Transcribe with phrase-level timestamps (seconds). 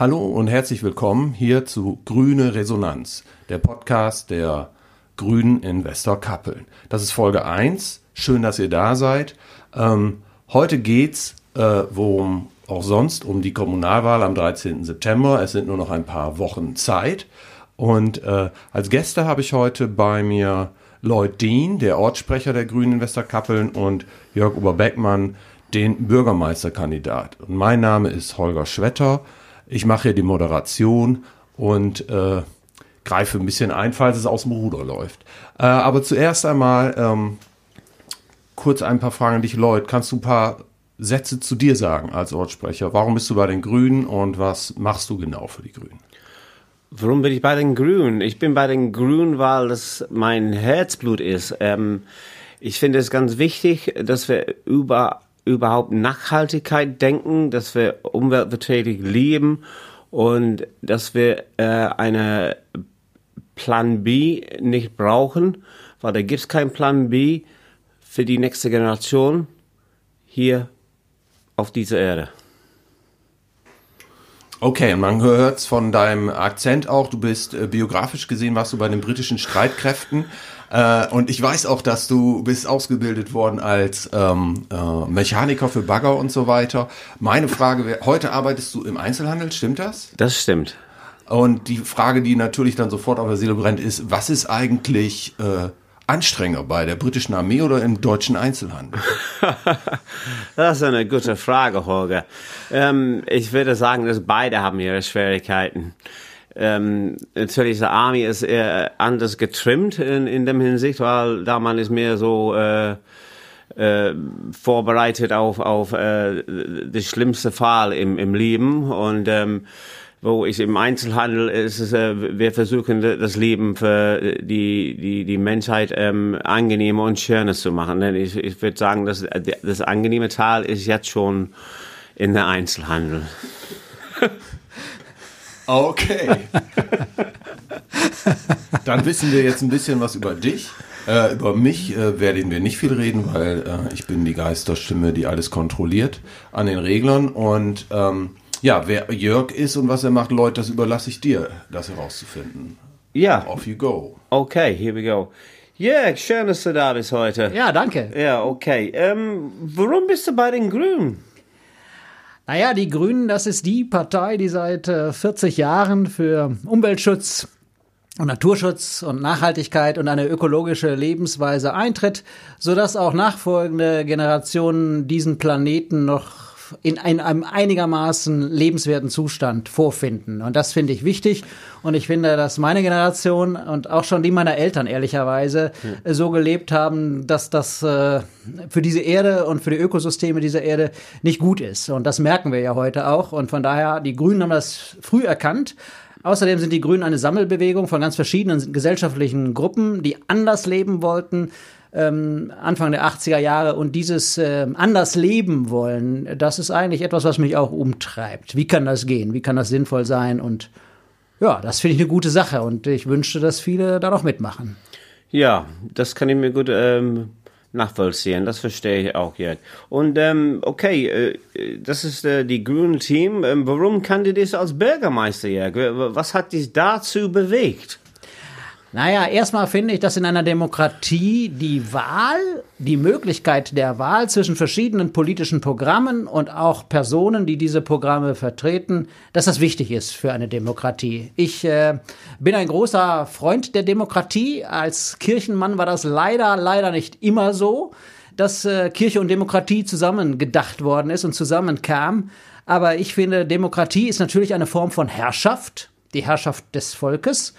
[0.00, 4.70] Hallo und herzlich willkommen hier zu Grüne Resonanz, der Podcast der
[5.16, 6.66] Grünen in Westerkappeln.
[6.88, 8.04] Das ist Folge 1.
[8.14, 9.34] Schön, dass ihr da seid.
[9.74, 10.22] Ähm,
[10.52, 14.84] heute geht's, äh, worum auch sonst, um die Kommunalwahl am 13.
[14.84, 15.42] September.
[15.42, 17.26] Es sind nur noch ein paar Wochen Zeit.
[17.74, 20.70] Und äh, als Gäste habe ich heute bei mir
[21.02, 25.34] Lloyd Dean, der Ortssprecher der Grünen in Westerkappeln, und Jörg Oberbeckmann,
[25.74, 27.36] den Bürgermeisterkandidat.
[27.40, 29.22] Und mein Name ist Holger Schwetter.
[29.68, 31.24] Ich mache hier die Moderation
[31.56, 32.42] und äh,
[33.04, 35.24] greife ein bisschen ein, falls es aus dem Ruder läuft.
[35.58, 37.38] Äh, aber zuerst einmal ähm,
[38.54, 39.88] kurz ein paar Fragen an dich, Lloyd.
[39.88, 40.58] Kannst du ein paar
[40.98, 42.92] Sätze zu dir sagen als Ortssprecher?
[42.92, 46.00] Warum bist du bei den Grünen und was machst du genau für die Grünen?
[46.90, 48.22] Warum bin ich bei den Grünen?
[48.22, 51.54] Ich bin bei den Grünen, weil das mein Herzblut ist.
[51.60, 52.02] Ähm,
[52.60, 59.64] ich finde es ganz wichtig, dass wir über überhaupt Nachhaltigkeit denken, dass wir umweltverträglich leben
[60.10, 62.56] und dass wir äh, eine
[63.54, 65.64] Plan B nicht brauchen,
[66.00, 67.42] weil da gibt es keinen Plan B
[68.00, 69.46] für die nächste Generation
[70.26, 70.68] hier
[71.56, 72.28] auf dieser Erde.
[74.60, 78.78] Okay, man hört es von deinem Akzent auch, du bist äh, biografisch gesehen, warst du
[78.78, 80.24] bei den britischen Streitkräften.
[80.70, 85.82] Äh, und ich weiß auch, dass du bist ausgebildet worden als ähm, äh, Mechaniker für
[85.82, 86.88] Bagger und so weiter.
[87.20, 90.10] Meine Frage wäre, heute arbeitest du im Einzelhandel, stimmt das?
[90.16, 90.76] Das stimmt.
[91.26, 95.34] Und die Frage, die natürlich dann sofort auf der Seele brennt, ist, was ist eigentlich
[95.38, 95.68] äh,
[96.06, 99.00] anstrengender bei der britischen Armee oder im deutschen Einzelhandel?
[100.56, 102.24] das ist eine gute Frage, Holger.
[102.70, 105.94] Ähm, ich würde sagen, dass beide haben ihre Schwierigkeiten.
[106.60, 111.78] Ähm, natürlich, die Army ist eher anders getrimmt in, in dem Hinsicht, weil da man
[111.78, 112.96] ist mehr so äh,
[113.76, 114.14] äh,
[114.50, 116.42] vorbereitet auf, auf äh,
[116.90, 119.66] das schlimmste Fall im, im Leben und ähm,
[120.20, 125.38] wo ich im Einzelhandel ist es, äh, wir versuchen das Leben für die die die
[125.38, 128.00] Menschheit ähm, angenehmer und schöner zu machen.
[128.00, 129.24] Denn ich, ich würde sagen, dass
[129.62, 131.50] das angenehme Teil ist jetzt schon
[132.16, 133.22] in der Einzelhandel.
[135.68, 136.36] Okay.
[138.86, 140.70] Dann wissen wir jetzt ein bisschen was über dich.
[141.06, 145.12] Äh, über mich äh, werden wir nicht viel reden, weil äh, ich bin die Geisterstimme,
[145.12, 146.20] die alles kontrolliert
[146.52, 148.30] an den Reglern und ähm,
[148.62, 152.78] ja, wer Jörg ist und was er macht, Leute, das überlasse ich dir, das herauszufinden.
[153.12, 153.46] Ja.
[153.46, 154.16] Off you go.
[154.30, 155.30] Okay, here we go.
[155.76, 157.52] Jörg, schön, dass du da bist heute.
[157.54, 158.10] Ja, danke.
[158.16, 158.90] Ja, okay.
[158.94, 161.22] Ähm, warum bist du bei den Grünen?
[162.48, 167.46] Naja, die Grünen, das ist die Partei, die seit äh, 40 Jahren für Umweltschutz
[168.18, 172.24] und Naturschutz und Nachhaltigkeit und eine ökologische Lebensweise eintritt,
[172.58, 176.47] sodass auch nachfolgende Generationen diesen Planeten noch
[176.82, 180.42] in einem einigermaßen lebenswerten Zustand vorfinden.
[180.42, 181.44] Und das finde ich wichtig.
[181.82, 185.72] Und ich finde, dass meine Generation und auch schon die meiner Eltern ehrlicherweise
[186.04, 186.14] ja.
[186.14, 188.20] so gelebt haben, dass das äh,
[188.68, 190.90] für diese Erde und für die Ökosysteme dieser Erde
[191.22, 191.88] nicht gut ist.
[191.88, 193.32] Und das merken wir ja heute auch.
[193.32, 195.76] Und von daher, die Grünen haben das früh erkannt.
[196.22, 201.52] Außerdem sind die Grünen eine Sammelbewegung von ganz verschiedenen gesellschaftlichen Gruppen, die anders leben wollten,
[201.98, 207.24] ähm, Anfang der 80er Jahre und dieses äh, anders leben wollen, das ist eigentlich etwas,
[207.24, 208.54] was mich auch umtreibt.
[208.54, 209.34] Wie kann das gehen?
[209.34, 210.40] Wie kann das sinnvoll sein?
[210.40, 210.70] Und
[211.40, 214.76] ja, das finde ich eine gute Sache und ich wünschte, dass viele da noch mitmachen.
[215.30, 217.30] Ja, das kann ich mir gut ähm,
[217.72, 219.62] nachvollziehen, das verstehe ich auch jetzt.
[219.88, 223.42] Und ähm, okay, äh, das ist äh, die grüne Team.
[223.44, 225.74] Ähm, warum kandidierst du als Bürgermeister, Jörg?
[226.14, 227.98] Was hat dich dazu bewegt?
[228.92, 234.56] Naja, erstmal finde ich, dass in einer Demokratie die Wahl, die Möglichkeit der Wahl zwischen
[234.56, 240.32] verschiedenen politischen Programmen und auch Personen, die diese Programme vertreten, dass das wichtig ist für
[240.32, 241.32] eine Demokratie.
[241.36, 241.98] Ich äh,
[242.38, 244.64] bin ein großer Freund der Demokratie.
[244.64, 247.90] Als Kirchenmann war das leider, leider nicht immer so,
[248.36, 252.30] dass äh, Kirche und Demokratie zusammen gedacht worden ist und zusammenkam.
[252.64, 257.52] Aber ich finde, Demokratie ist natürlich eine Form von Herrschaft, die Herrschaft des Volkes.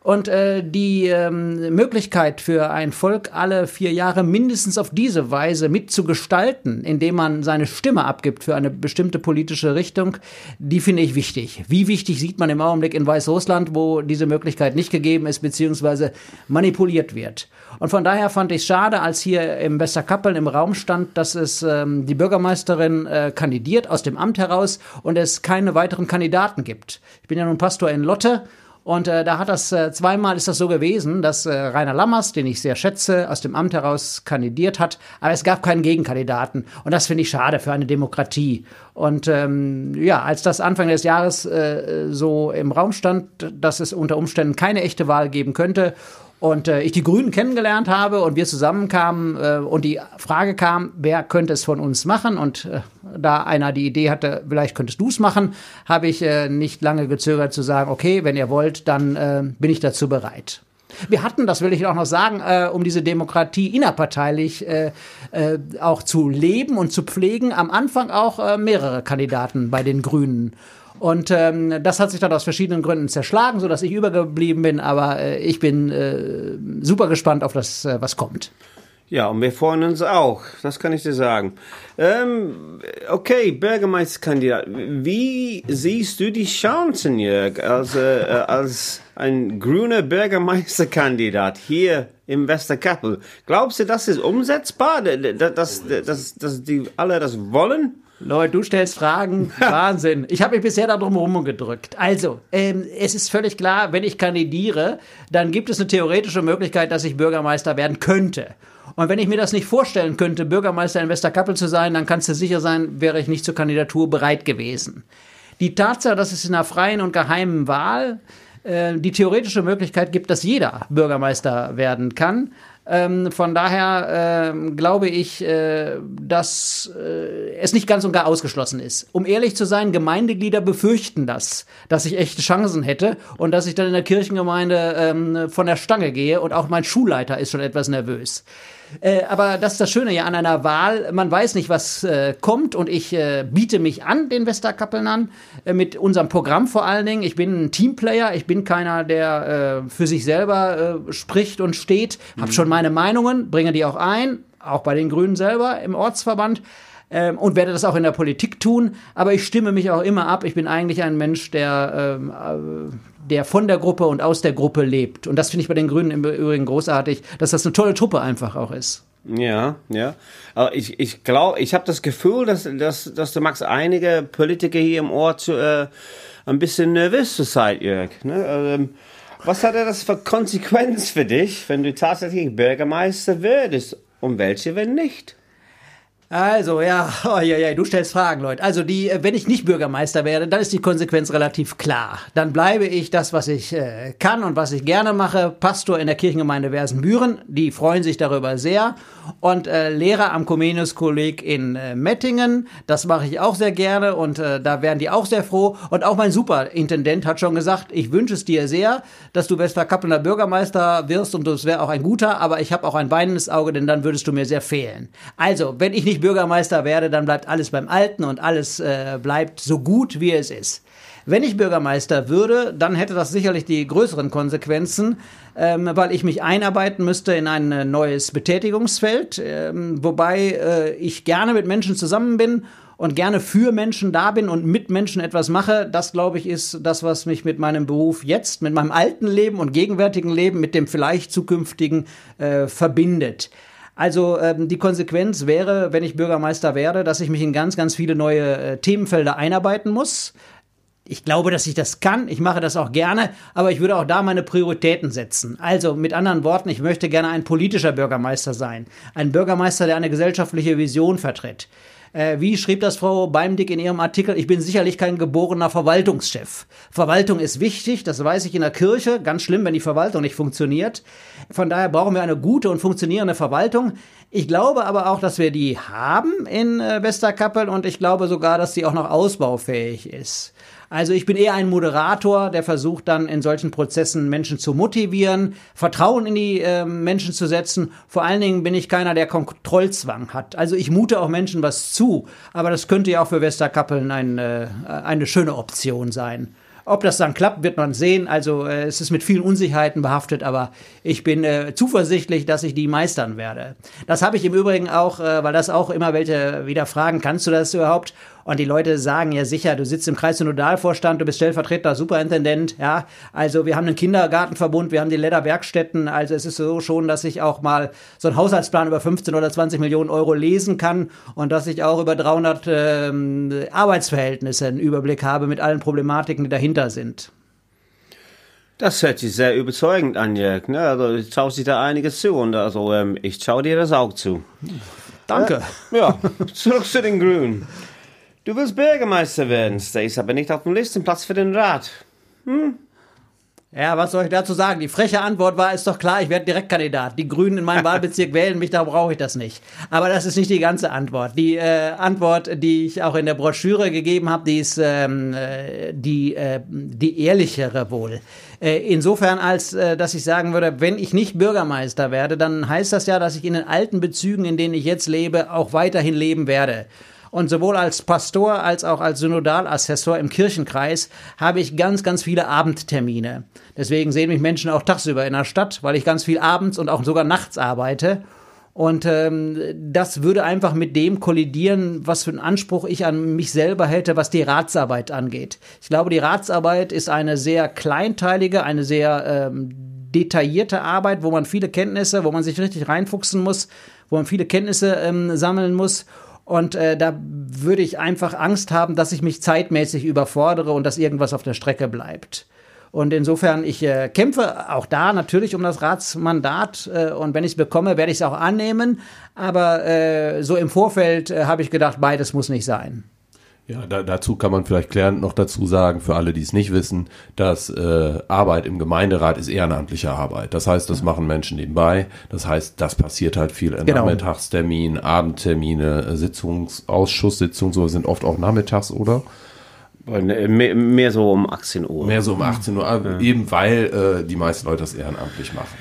[0.00, 5.68] Und äh, die ähm, Möglichkeit für ein Volk, alle vier Jahre mindestens auf diese Weise
[5.68, 10.16] mitzugestalten, indem man seine Stimme abgibt für eine bestimmte politische Richtung,
[10.60, 11.64] die finde ich wichtig.
[11.66, 16.12] Wie wichtig sieht man im Augenblick in Weißrussland, wo diese Möglichkeit nicht gegeben ist, beziehungsweise
[16.46, 17.48] manipuliert wird.
[17.80, 21.34] Und von daher fand ich es schade, als hier im Westerkappeln im Raum stand, dass
[21.34, 26.62] es ähm, die Bürgermeisterin äh, kandidiert aus dem Amt heraus und es keine weiteren Kandidaten
[26.62, 27.00] gibt.
[27.22, 28.44] Ich bin ja nun Pastor in Lotte
[28.88, 32.32] Und äh, da hat das äh, zweimal ist das so gewesen, dass äh, Rainer Lammers,
[32.32, 36.64] den ich sehr schätze, aus dem Amt heraus kandidiert hat, aber es gab keinen Gegenkandidaten.
[36.84, 38.64] Und das finde ich schade für eine Demokratie.
[38.94, 43.92] Und ähm, ja, als das Anfang des Jahres äh, so im Raum stand, dass es
[43.92, 45.92] unter Umständen keine echte Wahl geben könnte
[46.40, 50.92] und äh, ich die Grünen kennengelernt habe und wir zusammenkamen äh, und die Frage kam,
[50.96, 52.38] wer könnte es von uns machen?
[52.38, 52.80] Und äh,
[53.16, 55.54] da einer die Idee hatte, vielleicht könntest du es machen,
[55.86, 59.70] habe ich äh, nicht lange gezögert zu sagen, okay, wenn ihr wollt, dann äh, bin
[59.70, 60.62] ich dazu bereit.
[61.08, 64.92] Wir hatten, das will ich auch noch sagen, äh, um diese Demokratie innerparteilich äh,
[65.32, 70.02] äh, auch zu leben und zu pflegen, am Anfang auch äh, mehrere Kandidaten bei den
[70.02, 70.54] Grünen.
[70.98, 74.80] Und ähm, das hat sich dann aus verschiedenen Gründen zerschlagen, sodass ich übergeblieben bin.
[74.80, 78.50] Aber äh, ich bin äh, super gespannt auf das, äh, was kommt.
[79.10, 81.54] Ja, und wir freuen uns auch, das kann ich dir sagen.
[81.96, 91.56] Ähm, okay, Bürgermeisterkandidat, wie siehst du die Chancen, Jörg, als, äh, als ein grüner Bürgermeisterkandidat
[91.56, 93.20] hier im Westerkappel?
[93.46, 98.02] Glaubst du, das ist umsetzbar, dass, dass, dass die alle das wollen?
[98.20, 100.26] Leute, du stellst Fragen, Wahnsinn.
[100.28, 101.98] Ich habe mich bisher darum rumgedrückt.
[101.98, 104.98] Also, ähm, es ist völlig klar, wenn ich kandidiere,
[105.30, 108.48] dann gibt es eine theoretische Möglichkeit, dass ich Bürgermeister werden könnte.
[108.96, 112.28] Und wenn ich mir das nicht vorstellen könnte, Bürgermeister in Westerkappel zu sein, dann kannst
[112.28, 115.04] du sicher sein, wäre ich nicht zur Kandidatur bereit gewesen.
[115.60, 118.18] Die Tatsache, dass es in einer freien und geheimen Wahl
[118.64, 122.52] äh, die theoretische Möglichkeit gibt, dass jeder Bürgermeister werden kann,
[122.88, 128.80] ähm, von daher äh, glaube ich, äh, dass äh, es nicht ganz und gar ausgeschlossen
[128.80, 129.08] ist.
[129.12, 133.74] Um ehrlich zu sein, Gemeindeglieder befürchten das, dass ich echte Chancen hätte und dass ich
[133.74, 137.60] dann in der Kirchengemeinde ähm, von der Stange gehe und auch mein Schulleiter ist schon
[137.60, 138.44] etwas nervös.
[139.00, 141.12] Äh, aber das ist das Schöne ja an einer Wahl.
[141.12, 145.30] Man weiß nicht, was äh, kommt und ich äh, biete mich an, den Westerkappeln an,
[145.64, 147.22] äh, mit unserem Programm vor allen Dingen.
[147.22, 151.76] Ich bin ein Teamplayer, ich bin keiner, der äh, für sich selber äh, spricht und
[151.76, 152.18] steht.
[152.36, 152.42] Mhm.
[152.42, 156.62] Hab schon meine Meinungen, bringe die auch ein, auch bei den Grünen selber im Ortsverband
[157.10, 158.94] ähm, und werde das auch in der Politik tun.
[159.16, 160.44] Aber ich stimme mich auch immer ab.
[160.44, 164.52] Ich bin eigentlich ein Mensch, der, ähm, äh, der von der Gruppe und aus der
[164.52, 165.26] Gruppe lebt.
[165.26, 168.20] Und das finde ich bei den Grünen im Übrigen großartig, dass das eine tolle Truppe
[168.20, 169.04] einfach auch ist.
[169.24, 170.14] Ja, ja.
[170.54, 174.78] Aber ich, ich glaube, ich habe das Gefühl, dass, dass, dass du magst einige Politiker
[174.78, 175.88] hier im Ort zu, äh,
[176.46, 178.10] ein bisschen nervös zur Zeit, Jörg.
[178.22, 178.46] Ne?
[178.46, 178.90] Ähm,
[179.44, 183.96] was hat das für Konsequenz für dich, wenn du tatsächlich Bürgermeister würdest?
[184.20, 185.36] Und welche, wenn nicht?
[186.30, 188.62] Also, ja, oh, ja, ja, du stellst Fragen, Leute.
[188.62, 192.18] Also, die, äh, wenn ich nicht Bürgermeister werde, dann ist die Konsequenz relativ klar.
[192.34, 196.06] Dann bleibe ich das, was ich äh, kann und was ich gerne mache, Pastor in
[196.06, 197.38] der Kirchengemeinde Wersenbüren.
[197.46, 198.94] Die freuen sich darüber sehr.
[199.40, 202.68] Und äh, Lehrer am Comenius-Kolleg in äh, Mettingen.
[202.86, 205.76] Das mache ich auch sehr gerne und äh, da wären die auch sehr froh.
[205.88, 209.02] Und auch mein Superintendent hat schon gesagt, ich wünsche es dir sehr,
[209.32, 212.94] dass du Westerkappeler Bürgermeister wirst und das wäre auch ein guter, aber ich habe auch
[212.94, 215.08] ein weinendes Auge, denn dann würdest du mir sehr fehlen.
[215.36, 219.18] Also, wenn ich nicht ich Bürgermeister werde, dann bleibt alles beim Alten und alles äh,
[219.22, 220.82] bleibt so gut, wie es ist.
[221.26, 225.18] Wenn ich Bürgermeister würde, dann hätte das sicherlich die größeren Konsequenzen,
[225.56, 231.24] ähm, weil ich mich einarbeiten müsste in ein äh, neues Betätigungsfeld, ähm, wobei äh, ich
[231.24, 232.64] gerne mit Menschen zusammen bin
[232.96, 235.88] und gerne für Menschen da bin und mit Menschen etwas mache.
[235.88, 239.60] Das, glaube ich, ist das, was mich mit meinem Beruf jetzt, mit meinem alten Leben
[239.60, 242.06] und gegenwärtigen Leben, mit dem vielleicht zukünftigen
[242.38, 243.50] äh, verbindet.
[243.98, 247.96] Also ähm, die Konsequenz wäre, wenn ich Bürgermeister werde, dass ich mich in ganz, ganz
[247.96, 250.34] viele neue äh, Themenfelder einarbeiten muss.
[251.04, 252.28] Ich glaube, dass ich das kann.
[252.28, 255.58] Ich mache das auch gerne, aber ich würde auch da meine Prioritäten setzen.
[255.60, 258.86] Also mit anderen Worten, ich möchte gerne ein politischer Bürgermeister sein.
[259.16, 261.66] Ein Bürgermeister, der eine gesellschaftliche Vision vertritt.
[262.12, 264.36] Äh, wie schrieb das Frau Beimdick in ihrem Artikel?
[264.38, 266.66] Ich bin sicherlich kein geborener Verwaltungschef.
[266.90, 269.20] Verwaltung ist wichtig, das weiß ich in der Kirche.
[269.20, 271.02] Ganz schlimm, wenn die Verwaltung nicht funktioniert.
[271.50, 273.92] Von daher brauchen wir eine gute und funktionierende Verwaltung.
[274.30, 278.58] Ich glaube aber auch, dass wir die haben in äh, Westerkappel und ich glaube sogar,
[278.58, 280.52] dass sie auch noch ausbaufähig ist.
[280.90, 285.54] Also ich bin eher ein Moderator, der versucht dann in solchen Prozessen Menschen zu motivieren,
[285.74, 287.92] Vertrauen in die äh, Menschen zu setzen.
[288.08, 290.56] Vor allen Dingen bin ich keiner, der Kontrollzwang hat.
[290.56, 294.38] Also ich mute auch Menschen was zu, aber das könnte ja auch für Westerkappeln ein,
[294.38, 296.54] äh, eine schöne Option sein.
[296.88, 298.28] Ob das dann klappt, wird man sehen.
[298.28, 302.72] Also äh, es ist mit vielen Unsicherheiten behaftet, aber ich bin äh, zuversichtlich, dass ich
[302.72, 303.76] die meistern werde.
[304.06, 307.46] Das habe ich im Übrigen auch, äh, weil das auch immer welche wieder fragen, kannst
[307.46, 308.14] du das überhaupt?
[308.48, 313.06] Und die Leute sagen ja sicher, du sitzt im Kreissynodalvorstand, du bist stellvertretender Superintendent, ja.
[313.34, 316.08] Also wir haben einen Kindergartenverbund, wir haben die Lederwerkstätten.
[316.08, 319.50] Also es ist so schon, dass ich auch mal so einen Haushaltsplan über 15 oder
[319.50, 325.22] 20 Millionen Euro lesen kann und dass ich auch über 300 ähm, Arbeitsverhältnisse einen Überblick
[325.22, 327.30] habe mit allen Problematiken, die dahinter sind.
[328.78, 330.68] Das hört sich sehr überzeugend an, Jörg.
[330.68, 330.80] Ne?
[330.80, 334.14] Also, ich traue sich da einiges zu und also, ähm, ich schaue dir das auch
[334.14, 334.42] zu.
[335.26, 335.60] Danke.
[335.90, 336.18] Ja,
[336.54, 337.66] zurück zu den Grünen.
[338.48, 341.90] Du willst Bürgermeister werden, stehst aber nicht auf dem Listenplatz für den Rat.
[343.70, 344.80] Ja, was soll ich dazu sagen?
[344.80, 347.18] Die freche Antwort war, ist doch klar, ich werde Direktkandidat.
[347.18, 349.62] Die Grünen in meinem Wahlbezirk wählen mich, da brauche ich das nicht.
[349.90, 351.36] Aber das ist nicht die ganze Antwort.
[351.36, 355.92] Die äh, Antwort, die ich auch in der Broschüre gegeben habe, die ist ähm, äh,
[355.92, 358.22] die, äh, die ehrlichere wohl.
[358.62, 362.94] Äh, insofern, als äh, dass ich sagen würde, wenn ich nicht Bürgermeister werde, dann heißt
[362.94, 366.14] das ja, dass ich in den alten Bezügen, in denen ich jetzt lebe, auch weiterhin
[366.14, 366.86] leben werde.
[367.30, 372.46] Und sowohl als Pastor als auch als Synodalassessor im Kirchenkreis habe ich ganz, ganz viele
[372.46, 373.44] Abendtermine.
[373.76, 376.88] Deswegen sehen mich Menschen auch tagsüber in der Stadt, weil ich ganz viel abends und
[376.88, 378.22] auch sogar nachts arbeite.
[378.78, 383.50] Und ähm, das würde einfach mit dem kollidieren, was für einen Anspruch ich an mich
[383.50, 385.58] selber hätte, was die Ratsarbeit angeht.
[385.82, 389.70] Ich glaube, die Ratsarbeit ist eine sehr kleinteilige, eine sehr ähm,
[390.14, 393.66] detaillierte Arbeit, wo man viele Kenntnisse, wo man sich richtig reinfuchsen muss,
[394.10, 396.06] wo man viele Kenntnisse ähm, sammeln muss.
[396.48, 400.96] Und äh, da würde ich einfach Angst haben, dass ich mich zeitmäßig überfordere und dass
[400.96, 402.46] irgendwas auf der Strecke bleibt.
[402.90, 407.50] Und insofern, ich äh, kämpfe auch da natürlich um das Ratsmandat äh, und wenn ich
[407.50, 409.00] es bekomme, werde ich es auch annehmen.
[409.34, 413.04] Aber äh, so im Vorfeld äh, habe ich gedacht, beides muss nicht sein.
[413.68, 416.72] Ja, da, dazu kann man vielleicht klärend noch dazu sagen, für alle, die es nicht
[416.72, 420.54] wissen, dass äh, Arbeit im Gemeinderat ist ehrenamtliche Arbeit.
[420.54, 422.06] Das heißt, das machen Menschen nebenbei.
[422.30, 423.72] Das heißt, das passiert halt viel.
[423.72, 424.06] Genau.
[424.06, 429.22] Nachmittagstermin, Abendtermine, äh, Sitzungs, Ausschusssitzungen, so sind oft auch nachmittags, oder?
[430.06, 432.06] Mehr, mehr so um 18 Uhr.
[432.06, 433.20] Mehr so um 18 Uhr, ja.
[433.20, 435.76] eben weil äh, die meisten Leute das ehrenamtlich machen.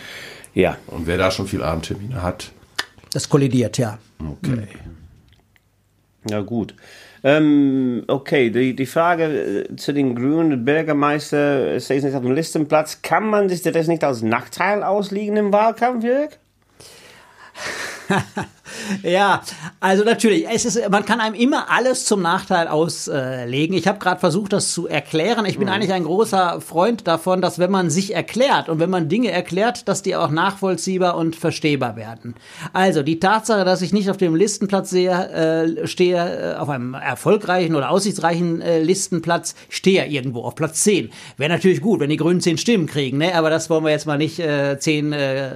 [0.54, 0.76] Ja.
[0.88, 2.52] Und wer da schon viel Abendtermine hat.
[3.14, 3.98] Das kollidiert, ja.
[4.20, 4.68] Okay.
[6.30, 6.76] Ja, gut.
[7.28, 13.02] Ähm, okay, die, die Frage äh, zu den Grünen, Bürgermeister steht nicht auf dem Listenplatz.
[13.02, 16.30] Kann man sich das nicht als Nachteil auslegen im Wahlkampf, Jörg?
[19.04, 19.42] ja,
[19.80, 23.76] also natürlich, es ist, man kann einem immer alles zum Nachteil auslegen.
[23.76, 25.46] Ich habe gerade versucht, das zu erklären.
[25.46, 25.74] Ich bin mhm.
[25.74, 29.88] eigentlich ein großer Freund davon, dass wenn man sich erklärt und wenn man Dinge erklärt,
[29.88, 32.36] dass die auch nachvollziehbar und verstehbar werden.
[32.74, 36.94] Also die Tatsache, dass ich nicht auf dem Listenplatz sehe, äh, stehe, äh, auf einem
[36.94, 41.10] erfolgreichen oder aussichtsreichen äh, Listenplatz, stehe irgendwo auf Platz 10.
[41.38, 43.36] Wäre natürlich gut, wenn die Grünen 10 Stimmen kriegen, ne?
[43.36, 45.50] aber das wollen wir jetzt mal nicht äh, 10, äh,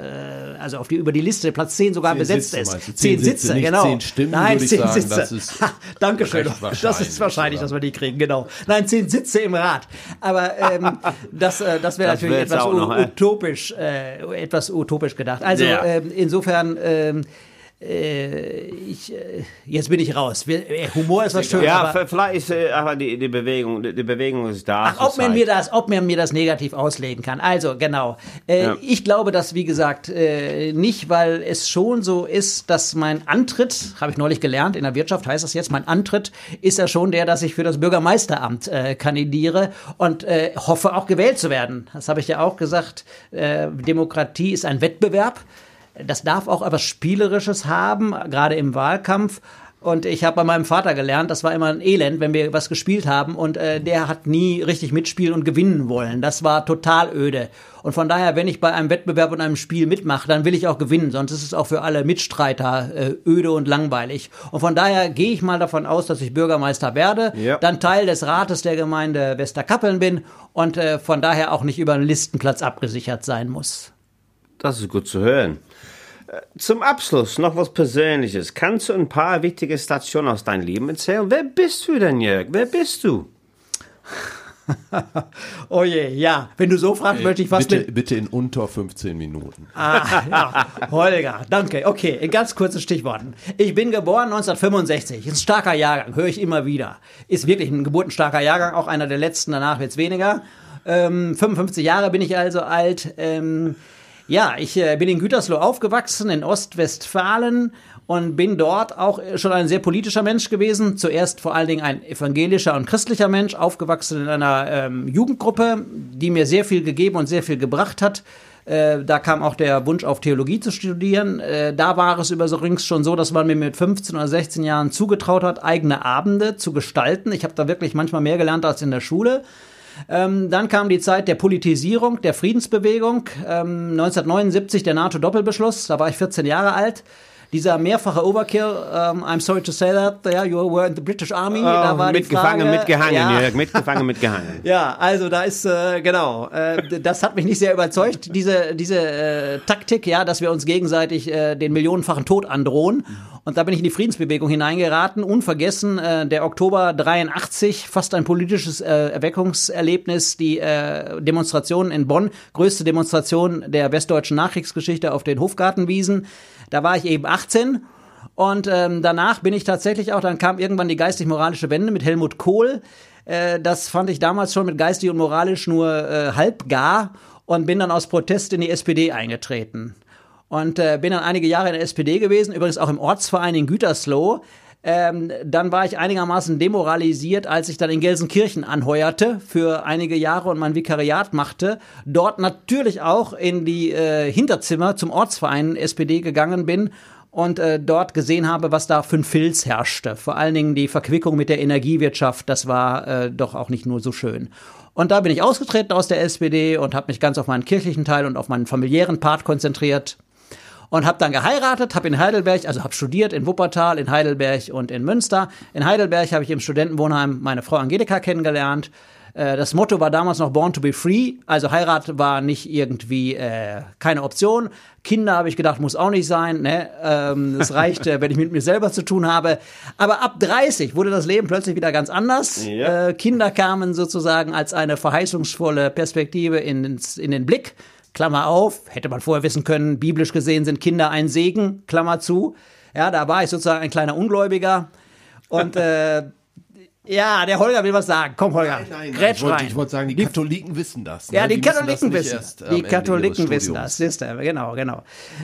[0.59, 2.97] also auf die, über die Liste Platz 10 sogar besetzt Sitze, ist.
[2.97, 3.83] Zehn, zehn Sitze, Sitze genau.
[3.83, 5.15] Zehn Stimmen, Nein, zehn sagen, Sitze.
[5.15, 6.49] Das ist ha, Dankeschön.
[6.81, 7.65] Das ist wahrscheinlich, oder?
[7.65, 8.47] dass wir die kriegen, genau.
[8.67, 9.87] Nein, zehn Sitze im Rat.
[10.19, 10.97] Aber ähm,
[11.31, 15.43] das, äh, das wäre natürlich etwas noch, utopisch, äh, etwas utopisch gedacht.
[15.43, 15.83] Also ja.
[15.83, 16.77] ähm, insofern.
[16.81, 17.23] Ähm, äh,
[17.81, 20.47] ich, äh, jetzt bin ich raus.
[20.47, 21.65] Äh, Humor ist was Schönes.
[21.65, 24.93] Ja, aber, vielleicht ist äh, aber die, die Bewegung, die, Bewegung ist da.
[24.95, 27.39] Ach, ob man mir das, ob man mir das negativ auslegen kann.
[27.39, 28.17] Also genau.
[28.47, 28.77] Äh, ja.
[28.81, 33.95] Ich glaube, dass wie gesagt äh, nicht, weil es schon so ist, dass mein Antritt,
[33.99, 37.11] habe ich neulich gelernt, in der Wirtschaft heißt das jetzt, mein Antritt ist ja schon
[37.11, 41.89] der, dass ich für das Bürgermeisteramt äh, kandidiere und äh, hoffe auch gewählt zu werden.
[41.93, 43.05] Das habe ich ja auch gesagt.
[43.31, 45.39] Äh, Demokratie ist ein Wettbewerb.
[45.95, 49.41] Das darf auch etwas Spielerisches haben, gerade im Wahlkampf.
[49.81, 52.69] Und ich habe bei meinem Vater gelernt, das war immer ein Elend, wenn wir was
[52.69, 53.35] gespielt haben.
[53.35, 56.21] Und äh, der hat nie richtig mitspielen und gewinnen wollen.
[56.21, 57.49] Das war total öde.
[57.81, 60.67] Und von daher, wenn ich bei einem Wettbewerb und einem Spiel mitmache, dann will ich
[60.67, 61.09] auch gewinnen.
[61.09, 64.29] Sonst ist es auch für alle Mitstreiter äh, öde und langweilig.
[64.51, 67.57] Und von daher gehe ich mal davon aus, dass ich Bürgermeister werde, ja.
[67.57, 70.21] dann Teil des Rates der Gemeinde Westerkappeln bin
[70.53, 73.93] und äh, von daher auch nicht über einen Listenplatz abgesichert sein muss.
[74.59, 75.57] Das ist gut zu hören.
[76.57, 78.53] Zum Abschluss noch was Persönliches.
[78.53, 81.29] Kannst du ein paar wichtige Stationen aus deinem Leben erzählen?
[81.29, 82.47] Wer bist du denn, Jörg?
[82.51, 83.27] Wer bist du?
[85.69, 86.49] oh je, ja.
[86.55, 87.67] Wenn du so fragst, möchte ich fast.
[87.67, 89.67] Bitte, bitte in unter 15 Minuten.
[89.75, 90.67] Ah, ja.
[90.91, 91.85] Holger, danke.
[91.85, 93.33] Okay, in ganz kurzen Stichworten.
[93.57, 95.25] Ich bin geboren 1965.
[95.27, 96.97] Ist ein starker Jahrgang, höre ich immer wieder.
[97.27, 100.43] Ist wirklich ein geburtenstarker Jahrgang, auch einer der letzten, danach wird es weniger.
[100.85, 103.13] Ähm, 55 Jahre bin ich also alt.
[103.17, 103.75] Ähm,
[104.27, 107.73] ja, ich äh, bin in Gütersloh aufgewachsen, in Ostwestfalen
[108.07, 110.97] und bin dort auch schon ein sehr politischer Mensch gewesen.
[110.97, 116.29] Zuerst vor allen Dingen ein evangelischer und christlicher Mensch, aufgewachsen in einer ähm, Jugendgruppe, die
[116.29, 118.23] mir sehr viel gegeben und sehr viel gebracht hat.
[118.65, 121.39] Äh, da kam auch der Wunsch auf Theologie zu studieren.
[121.39, 124.91] Äh, da war es übrigens schon so, dass man mir mit 15 oder 16 Jahren
[124.91, 127.31] zugetraut hat, eigene Abende zu gestalten.
[127.31, 129.43] Ich habe da wirklich manchmal mehr gelernt als in der Schule.
[130.09, 133.29] Ähm, dann kam die Zeit der Politisierung, der Friedensbewegung.
[133.47, 137.03] Ähm, 1979 der NATO-Doppelbeschluss, da war ich 14 Jahre alt.
[137.53, 141.33] Dieser mehrfache Overkill, um, I'm sorry to say that, yeah, you were in the British
[141.33, 141.59] Army.
[141.59, 144.59] Oh, da war mitgefangen, Frage, mitgehangen, ja, Jörg, mitgefangen, mitgehangen.
[144.63, 148.99] ja, also da ist äh, genau, äh, das hat mich nicht sehr überzeugt, diese diese
[148.99, 153.03] äh, Taktik, ja, dass wir uns gegenseitig äh, den millionenfachen Tod androhen.
[153.43, 155.23] Und da bin ich in die Friedensbewegung hineingeraten.
[155.23, 162.29] Unvergessen äh, der Oktober 83, fast ein politisches äh, Erweckungserlebnis, die äh, Demonstrationen in Bonn,
[162.53, 166.27] größte Demonstration der westdeutschen Nachkriegsgeschichte auf den Hofgartenwiesen.
[166.71, 167.85] Da war ich eben 18
[168.33, 172.39] und ähm, danach bin ich tatsächlich auch, dann kam irgendwann die geistig-moralische Wende mit Helmut
[172.39, 172.81] Kohl.
[173.25, 177.13] Äh, das fand ich damals schon mit geistig und moralisch nur äh, halb gar
[177.45, 179.95] und bin dann aus Protest in die SPD eingetreten.
[180.47, 183.67] Und äh, bin dann einige Jahre in der SPD gewesen, übrigens auch im Ortsverein in
[183.67, 184.43] Gütersloh.
[184.83, 190.49] Ähm, dann war ich einigermaßen demoralisiert, als ich dann in Gelsenkirchen anheuerte für einige Jahre
[190.49, 191.77] und mein Vikariat machte.
[192.05, 196.89] Dort natürlich auch in die äh, Hinterzimmer zum Ortsverein SPD gegangen bin
[197.29, 200.15] und äh, dort gesehen habe, was da für ein Filz herrschte.
[200.15, 203.99] Vor allen Dingen die Verquickung mit der Energiewirtschaft, das war äh, doch auch nicht nur
[203.99, 204.49] so schön.
[204.93, 208.03] Und da bin ich ausgetreten aus der SPD und habe mich ganz auf meinen kirchlichen
[208.03, 210.17] Teil und auf meinen familiären Part konzentriert
[210.91, 214.91] und habe dann geheiratet, habe in Heidelberg, also habe studiert in Wuppertal, in Heidelberg und
[214.91, 215.47] in Münster.
[215.73, 218.91] In Heidelberg habe ich im Studentenwohnheim meine Frau Angelika kennengelernt.
[219.33, 223.35] Äh, Das Motto war damals noch Born to be Free, also Heirat war nicht irgendwie
[223.35, 224.67] äh, keine Option.
[225.05, 226.61] Kinder habe ich gedacht, muss auch nicht sein.
[226.61, 226.89] Ne?
[227.01, 229.59] Ähm, es reicht, äh, wenn ich mit mir selber zu tun habe.
[229.97, 232.65] Aber ab 30 wurde das Leben plötzlich wieder ganz anders.
[232.65, 233.07] Ja.
[233.07, 237.75] Äh, Kinder kamen sozusagen als eine verheißungsvolle Perspektive in, in den Blick.
[238.13, 242.55] Klammer auf, hätte man vorher wissen können, biblisch gesehen sind Kinder ein Segen, Klammer zu.
[242.93, 244.89] Ja, da war ich sozusagen ein kleiner Ungläubiger.
[245.47, 246.23] Und äh,
[247.03, 248.35] ja, der Holger will was sagen.
[248.37, 248.81] Komm, Holger,
[249.11, 251.31] grätsch ich wollte, ich wollte sagen, die Katholiken wissen das.
[251.31, 251.55] Ja, ne?
[251.55, 255.01] die, wissen das Katholiken wissen erst am Die Katholiken wissen das, siehst du, genau, genau.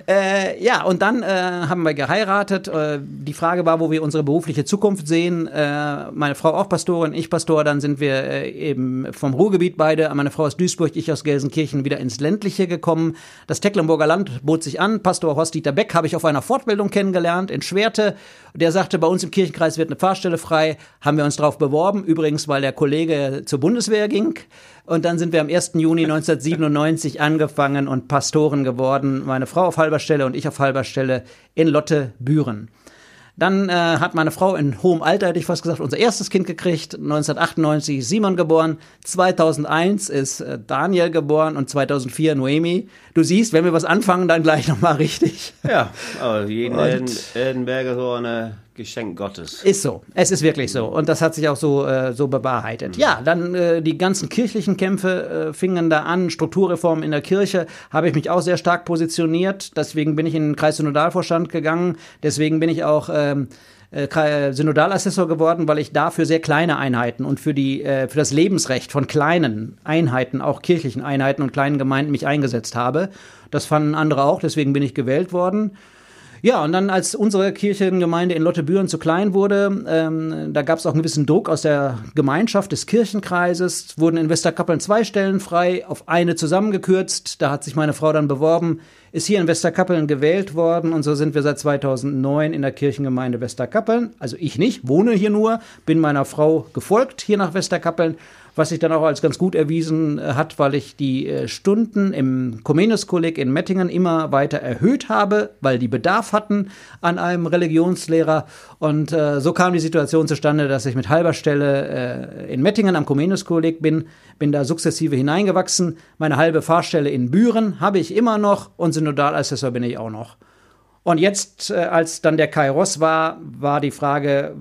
[0.08, 2.68] Äh, ja, und dann äh, haben wir geheiratet.
[2.68, 5.48] Äh, die Frage war, wo wir unsere berufliche Zukunft sehen.
[5.48, 7.64] Äh, meine Frau auch Pastorin, ich Pastor.
[7.64, 10.14] Dann sind wir äh, eben vom Ruhrgebiet beide.
[10.14, 13.16] Meine Frau aus Duisburg, ich aus Gelsenkirchen wieder ins Ländliche gekommen.
[13.48, 15.02] Das Tecklenburger Land bot sich an.
[15.02, 18.16] Pastor Horst-Dieter Beck habe ich auf einer Fortbildung kennengelernt in Schwerte.
[18.54, 20.78] Der sagte, bei uns im Kirchenkreis wird eine Pfarrstelle frei.
[21.02, 22.04] Haben wir uns drauf beworben.
[22.04, 24.36] Übrigens, weil der Kollege zur Bundeswehr ging.
[24.86, 25.72] Und dann sind wir am 1.
[25.76, 29.24] Juni 1997 angefangen und Pastoren geworden.
[29.26, 31.24] Meine Frau auf halber Stelle und ich auf halber Stelle
[31.56, 32.70] in Lotte Büren.
[33.38, 36.48] Dann äh, hat meine Frau in hohem Alter, hätte ich fast gesagt, unser erstes Kind
[36.48, 36.96] gekriegt.
[36.96, 38.80] 1998 ist Simon geboren.
[39.04, 42.90] 2001 ist äh, Daniel geboren und 2004 Noemi.
[43.14, 45.54] Du siehst, wenn wir was anfangen, dann gleich nochmal richtig.
[45.64, 47.06] Ja, aber jeden
[47.36, 49.64] Edenberger so ein Geschenk Gottes.
[49.64, 50.04] Ist so.
[50.14, 50.86] Es ist wirklich so.
[50.86, 52.96] Und das hat sich auch so, äh, so bewahrheitet.
[52.96, 56.30] Ja, dann äh, die ganzen kirchlichen Kämpfe äh, fingen da an.
[56.30, 59.76] Strukturreformen in der Kirche habe ich mich auch sehr stark positioniert.
[59.76, 61.98] Deswegen bin ich in den Kreissynodalvorstand gegangen.
[62.24, 63.50] Deswegen bin ich auch ähm,
[63.92, 68.08] äh, Kre- Synodalassessor geworden, weil ich da für sehr kleine Einheiten und für, die, äh,
[68.08, 73.10] für das Lebensrecht von kleinen Einheiten, auch kirchlichen Einheiten und kleinen Gemeinden mich eingesetzt habe.
[73.50, 75.72] Das fanden andere auch, deswegen bin ich gewählt worden.
[76.42, 80.86] Ja, und dann, als unsere Kirchengemeinde in Lottebüren zu klein wurde, ähm, da gab es
[80.86, 85.88] auch einen gewissen Druck aus der Gemeinschaft des Kirchenkreises, wurden in Westerkappeln zwei Stellen frei,
[85.88, 87.42] auf eine zusammengekürzt.
[87.42, 91.16] Da hat sich meine Frau dann beworben, ist hier in Westerkappeln gewählt worden und so
[91.16, 94.12] sind wir seit 2009 in der Kirchengemeinde Westerkappeln.
[94.20, 98.18] Also ich nicht, wohne hier nur, bin meiner Frau gefolgt hier nach Westerkappeln
[98.58, 102.12] was sich dann auch als ganz gut erwiesen äh, hat, weil ich die äh, Stunden
[102.12, 106.70] im Comenius-Kolleg in Mettingen immer weiter erhöht habe, weil die Bedarf hatten
[107.02, 108.48] an einem Religionslehrer.
[108.80, 112.96] Und äh, so kam die Situation zustande, dass ich mit halber Stelle äh, in Mettingen
[112.96, 114.06] am Comenius-Kolleg bin,
[114.40, 115.98] bin da sukzessive hineingewachsen.
[116.18, 120.38] Meine halbe Fahrstelle in Büren habe ich immer noch und Synodalassessor bin ich auch noch.
[121.04, 124.56] Und jetzt, äh, als dann der Kairos war, war die Frage,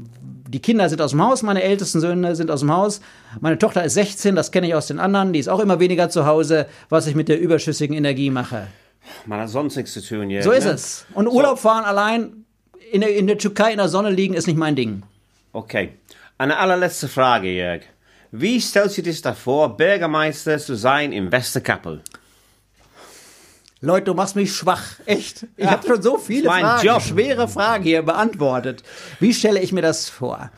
[0.49, 3.01] die Kinder sind aus dem Haus, meine ältesten Söhne sind aus dem Haus.
[3.40, 6.09] Meine Tochter ist 16, das kenne ich aus den anderen, die ist auch immer weniger
[6.09, 8.68] zu Hause, was ich mit der überschüssigen Energie mache.
[9.25, 10.44] Man hat sonst nichts zu tun, Jörg.
[10.44, 10.70] So ist ne?
[10.72, 11.07] es.
[11.14, 12.44] Und Urlaub fahren allein
[12.92, 15.03] in der, in der Türkei in der Sonne liegen ist nicht mein Ding.
[15.53, 15.94] Okay.
[16.38, 17.83] Eine allerletzte Frage, Jörg.
[18.31, 22.03] Wie stellst du dich da vor, Bürgermeister zu sein in Westerkappel?
[23.83, 24.85] Leute, du machst mich schwach.
[25.05, 25.47] Echt.
[25.57, 27.03] Ich habe schon so viele mein Fragen, Job.
[27.03, 28.83] schwere Fragen hier beantwortet.
[29.21, 30.51] Wie stelle ich mir das vor?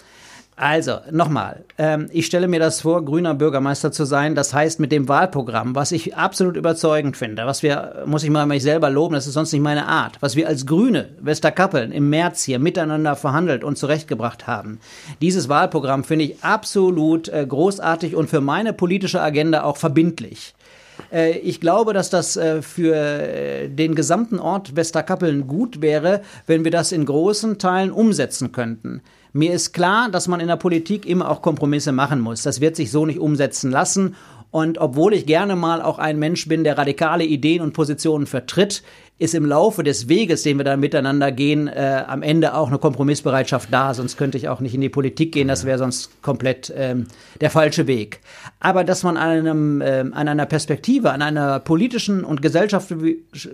[0.54, 4.35] Also, nochmal, ähm, ich stelle mir das vor, grüner Bürgermeister zu sein.
[4.35, 8.44] Das heißt, mit dem Wahlprogramm, was ich absolut überzeugend finde, was wir, muss ich mal
[8.44, 12.11] mich selber loben, das ist sonst nicht meine Art, was wir als Grüne Westerkappeln im
[12.11, 14.81] März hier miteinander verhandelt und zurechtgebracht haben.
[15.20, 20.54] Dieses Wahlprogramm finde ich absolut äh, großartig und für meine politische Agenda auch verbindlich.
[21.12, 26.64] Äh, ich glaube, dass das äh, für äh, den gesamten Ort Westerkappeln gut wäre, wenn
[26.64, 29.03] wir das in großen Teilen umsetzen könnten.
[29.33, 32.42] Mir ist klar, dass man in der Politik immer auch Kompromisse machen muss.
[32.42, 34.16] Das wird sich so nicht umsetzen lassen.
[34.51, 38.83] Und obwohl ich gerne mal auch ein Mensch bin, der radikale Ideen und Positionen vertritt,
[39.18, 42.78] ist im Laufe des Weges, den wir da miteinander gehen, äh, am Ende auch eine
[42.78, 43.92] Kompromissbereitschaft da.
[43.92, 45.48] Sonst könnte ich auch nicht in die Politik gehen.
[45.48, 47.07] Das wäre sonst komplett ähm,
[47.40, 48.20] der falsche Weg.
[48.61, 52.94] Aber dass man an, einem, äh, an einer Perspektive, an einer politischen und gesellschaft,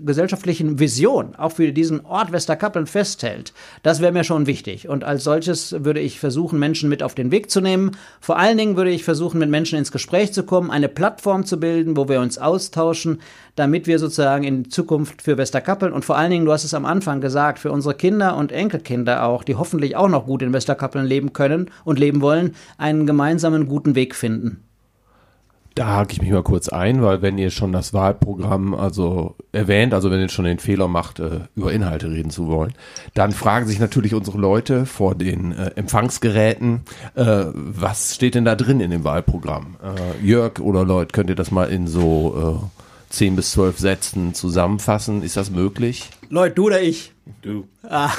[0.05, 4.89] gesellschaftlichen Vision auch für diesen Ort Westerkappeln festhält, das wäre mir schon wichtig.
[4.91, 7.93] Und als solches würde ich versuchen, Menschen mit auf den Weg zu nehmen.
[8.21, 11.59] Vor allen Dingen würde ich versuchen, mit Menschen ins Gespräch zu kommen, eine Plattform zu
[11.59, 13.23] bilden, wo wir uns austauschen,
[13.57, 15.54] damit wir sozusagen in Zukunft für Westerkappeln
[15.93, 19.25] und vor allen Dingen, du hast es am Anfang gesagt, für unsere Kinder und Enkelkinder
[19.25, 23.67] auch, die hoffentlich auch noch gut in Westerkappeln leben können und leben wollen, einen gemeinsamen
[23.67, 24.65] guten Weg finden.
[25.75, 29.93] Da hake ich mich mal kurz ein, weil wenn ihr schon das Wahlprogramm also erwähnt,
[29.93, 32.75] also wenn ihr schon den Fehler macht, äh, über Inhalte reden zu wollen,
[33.15, 36.83] dann fragen sich natürlich unsere Leute vor den äh, Empfangsgeräten,
[37.17, 39.77] äh, was steht denn da drin in dem Wahlprogramm?
[40.23, 42.71] Jörg oder Leute, könnt ihr das mal in so
[43.15, 45.23] 10 bis 12 Sätzen zusammenfassen.
[45.23, 46.11] Ist das möglich?
[46.35, 47.13] Leute, du oder ich?
[47.41, 47.67] Du.
[47.89, 48.11] Ah,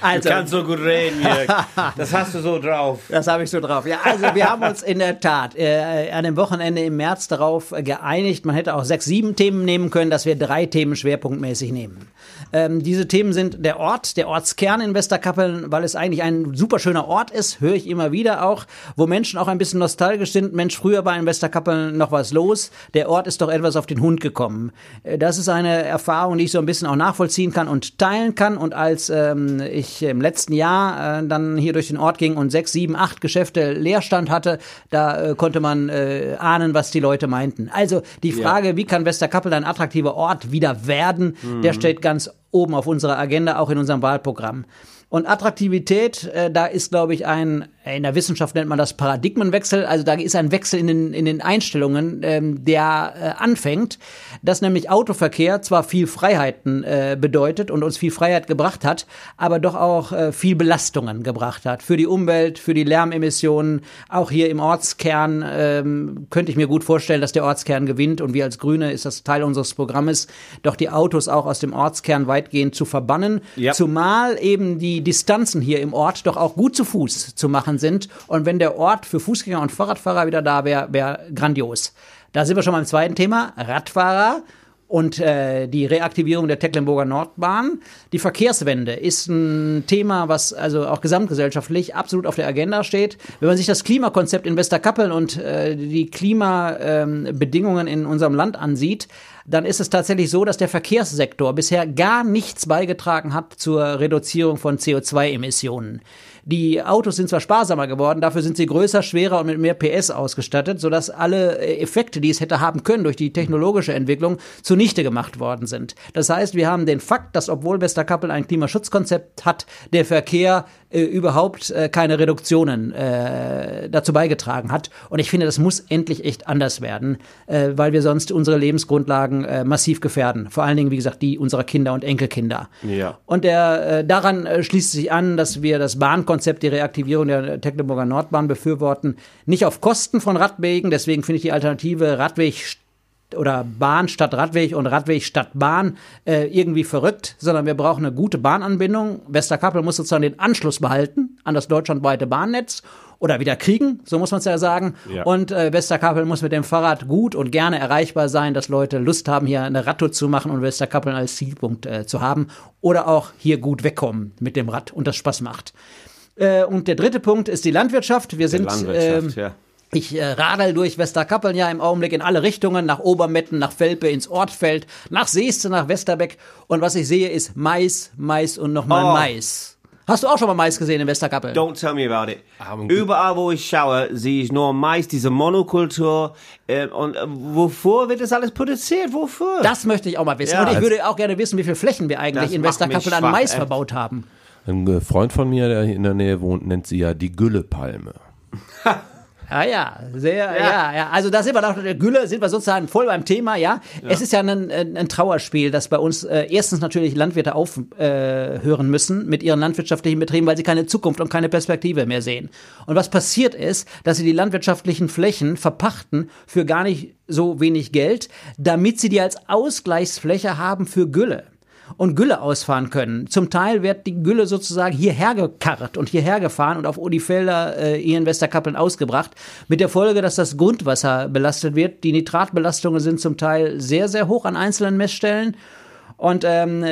[0.00, 1.46] also, Du kannst so gut reden, Jörg.
[1.96, 3.00] Das hast du so drauf.
[3.08, 3.86] Das habe ich so drauf.
[3.86, 7.72] Ja, also wir haben uns in der Tat äh, an dem Wochenende im März darauf
[7.76, 12.08] geeinigt, man hätte auch sechs, sieben Themen nehmen können, dass wir drei Themen schwerpunktmäßig nehmen.
[12.52, 16.78] Ähm, diese Themen sind der Ort, der Ortskern in Westerkappeln, weil es eigentlich ein super
[16.80, 18.64] schöner Ort ist, höre ich immer wieder auch,
[18.96, 20.54] wo Menschen auch ein bisschen nostalgisch sind.
[20.54, 22.70] Mensch, früher war in Westerkappeln noch was los.
[22.94, 24.72] Der Ort ist doch etwas auf den Hund gekommen.
[25.04, 27.17] Äh, Das ist eine Erfahrung, die ich so ein bisschen auch nachvollziehen
[27.52, 28.56] kann und teilen kann.
[28.56, 32.50] Und als ähm, ich im letzten Jahr äh, dann hier durch den Ort ging und
[32.50, 34.58] sechs, sieben, acht Geschäfte Leerstand hatte,
[34.90, 37.70] da äh, konnte man äh, ahnen, was die Leute meinten.
[37.72, 42.74] Also die Frage, wie kann Westerkappeln ein attraktiver Ort wieder werden, der steht ganz oben
[42.74, 44.64] auf unserer Agenda, auch in unserem Wahlprogramm.
[45.10, 49.84] Und Attraktivität, äh, da ist, glaube ich, ein, in der Wissenschaft nennt man das Paradigmenwechsel,
[49.84, 53.98] also da ist ein Wechsel in den, in den Einstellungen, ähm, der äh, anfängt,
[54.42, 59.58] dass nämlich Autoverkehr zwar viel Freiheiten äh, bedeutet und uns viel Freiheit gebracht hat, aber
[59.58, 61.82] doch auch äh, viel Belastungen gebracht hat.
[61.82, 66.84] Für die Umwelt, für die Lärmemissionen, auch hier im Ortskern ähm, könnte ich mir gut
[66.84, 70.26] vorstellen, dass der Ortskern gewinnt und wir als Grüne ist das Teil unseres Programmes,
[70.62, 73.72] doch die Autos auch aus dem Ortskern weitgehend zu verbannen, Ja.
[73.72, 78.08] zumal eben die Distanzen hier im Ort doch auch gut zu Fuß zu machen sind
[78.26, 81.94] und wenn der Ort für Fußgänger und Fahrradfahrer wieder da wäre, wäre grandios.
[82.32, 84.42] Da sind wir schon beim zweiten Thema, Radfahrer
[84.88, 87.80] und äh, die Reaktivierung der Tecklenburger Nordbahn.
[88.12, 93.18] Die Verkehrswende ist ein Thema, was also auch gesamtgesellschaftlich absolut auf der Agenda steht.
[93.38, 99.08] Wenn man sich das Klimakonzept in Westerkappeln und äh, die Klimabedingungen in unserem Land ansieht,
[99.46, 104.56] dann ist es tatsächlich so, dass der Verkehrssektor bisher gar nichts beigetragen hat zur Reduzierung
[104.56, 106.00] von CO2-Emissionen.
[106.50, 110.10] Die Autos sind zwar sparsamer geworden, dafür sind sie größer, schwerer und mit mehr PS
[110.10, 115.02] ausgestattet, sodass alle äh, Effekte, die es hätte haben können durch die technologische Entwicklung, zunichte
[115.02, 115.94] gemacht worden sind.
[116.14, 121.02] Das heißt, wir haben den Fakt, dass obwohl Westerkappel ein Klimaschutzkonzept hat, der Verkehr äh,
[121.02, 124.90] überhaupt äh, keine Reduktionen äh, dazu beigetragen hat.
[125.10, 129.44] Und ich finde, das muss endlich echt anders werden, äh, weil wir sonst unsere Lebensgrundlagen
[129.44, 130.48] äh, massiv gefährden.
[130.50, 132.68] Vor allen Dingen, wie gesagt, die unserer Kinder und Enkelkinder.
[132.82, 133.18] Ja.
[133.26, 137.60] Und der, äh, daran äh, schließt sich an, dass wir das Bahnkonzept, die Reaktivierung der
[137.60, 140.90] Tecklenburger Nordbahn befürworten, nicht auf Kosten von Radwegen.
[140.90, 142.64] Deswegen finde ich die Alternative Radweg
[143.36, 148.14] oder Bahn statt Radweg und Radweg statt Bahn äh, irgendwie verrückt, sondern wir brauchen eine
[148.14, 149.20] gute Bahnanbindung.
[149.28, 152.82] Westerkappel muss sozusagen den Anschluss behalten an das deutschlandweite Bahnnetz
[153.18, 154.94] oder wieder kriegen, so muss man es ja sagen.
[155.12, 155.24] Ja.
[155.24, 159.28] Und äh, Westerkappel muss mit dem Fahrrad gut und gerne erreichbar sein, dass Leute Lust
[159.28, 162.48] haben, hier eine Radtour zu machen und Westerkappeln als Zielpunkt äh, zu haben
[162.80, 165.72] oder auch hier gut wegkommen mit dem Rad und das Spaß macht.
[166.36, 168.38] Äh, und der dritte Punkt ist die Landwirtschaft.
[168.38, 169.54] Wir sind Landwirtschaft, ähm, ja.
[169.92, 174.08] Ich äh, radel durch Westerkappeln ja im Augenblick in alle Richtungen, nach Obermetten, nach Velpe,
[174.08, 176.36] ins Ortfeld, nach Seeste, nach Westerbeck.
[176.66, 179.12] Und was ich sehe, ist Mais, Mais und nochmal Oh.
[179.14, 179.74] Mais.
[180.06, 181.54] Hast du auch schon mal Mais gesehen in Westerkappeln?
[181.54, 182.38] Don't tell me about it.
[182.78, 182.90] Gut.
[182.90, 186.34] Überall, wo ich schaue, sehe ich nur Mais, diese Monokultur.
[186.66, 189.12] Äh, und äh, wofür wird das alles produziert?
[189.12, 189.60] Wofür?
[189.62, 190.54] Das möchte ich auch mal wissen.
[190.54, 190.66] Ja.
[190.66, 193.50] und ich würde auch gerne wissen, wie viele Flächen wir eigentlich in Westerkappeln an Mais
[193.50, 193.54] echt.
[193.58, 194.24] verbaut haben.
[194.66, 197.32] Ein äh, Freund von mir, der hier in der Nähe wohnt, nennt sie ja die
[197.32, 198.12] Güllepalme.
[199.50, 200.94] Ja, ja, sehr, ja, ja.
[200.94, 201.10] ja.
[201.10, 203.80] Also da sind wir nach der Gülle, sind wir sozusagen voll beim Thema, ja.
[204.02, 204.08] ja.
[204.08, 208.90] Es ist ja ein, ein Trauerspiel, dass bei uns äh, erstens natürlich Landwirte aufhören äh,
[208.90, 212.50] müssen mit ihren landwirtschaftlichen Betrieben, weil sie keine Zukunft und keine Perspektive mehr sehen.
[212.86, 217.92] Und was passiert ist, dass sie die landwirtschaftlichen Flächen verpachten für gar nicht so wenig
[217.92, 221.44] Geld, damit sie die als Ausgleichsfläche haben für Gülle
[221.96, 223.26] und Gülle ausfahren können.
[223.28, 227.98] Zum Teil wird die Gülle sozusagen hierher gekarrt und hierher gefahren und auf Odifelder äh,
[227.98, 229.32] hier in Westerkappeln ausgebracht,
[229.68, 232.04] mit der Folge, dass das Grundwasser belastet wird.
[232.04, 235.56] Die Nitratbelastungen sind zum Teil sehr, sehr hoch an einzelnen Messstellen.
[236.18, 236.84] Und ähm,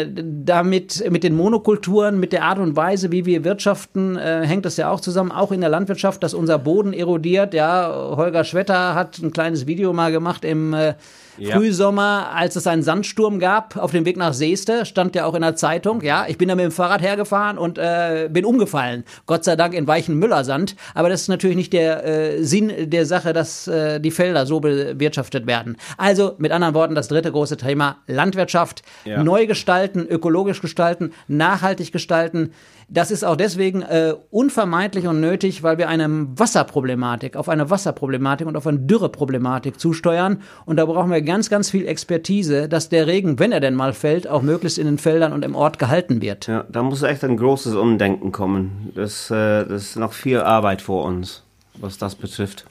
[0.45, 4.77] damit mit den Monokulturen, mit der Art und Weise, wie wir wirtschaften, äh, hängt das
[4.77, 7.53] ja auch zusammen, auch in der Landwirtschaft, dass unser Boden erodiert.
[7.53, 10.95] Ja, Holger Schwetter hat ein kleines Video mal gemacht im äh,
[11.39, 11.57] ja.
[11.57, 15.43] Frühsommer, als es einen Sandsturm gab auf dem Weg nach Seeste, stand ja auch in
[15.43, 19.05] der Zeitung, ja, ich bin da mit dem Fahrrad hergefahren und äh, bin umgefallen.
[19.27, 20.77] Gott sei Dank in weichen Müllersand.
[20.95, 24.61] Aber das ist natürlich nicht der äh, Sinn der Sache, dass äh, die Felder so
[24.61, 25.77] bewirtschaftet werden.
[25.97, 28.83] Also mit anderen Worten, das dritte große Thema Landwirtschaft.
[29.05, 29.16] Ja.
[29.23, 32.53] Neu gestalten, ökologisch gestalten, nachhaltig gestalten.
[32.89, 38.47] Das ist auch deswegen äh, unvermeidlich und nötig, weil wir eine Wasserproblematik, auf eine Wasserproblematik
[38.47, 40.43] und auf eine Dürreproblematik zusteuern.
[40.67, 43.93] Und da brauchen wir ganz, ganz viel Expertise, dass der Regen, wenn er denn mal
[43.93, 46.47] fällt, auch möglichst in den Feldern und im Ort gehalten wird.
[46.47, 48.93] Ja, da muss echt ein großes Umdenken kommen.
[48.95, 51.43] Das, äh, das ist noch viel Arbeit vor uns,
[51.81, 52.67] was das betrifft.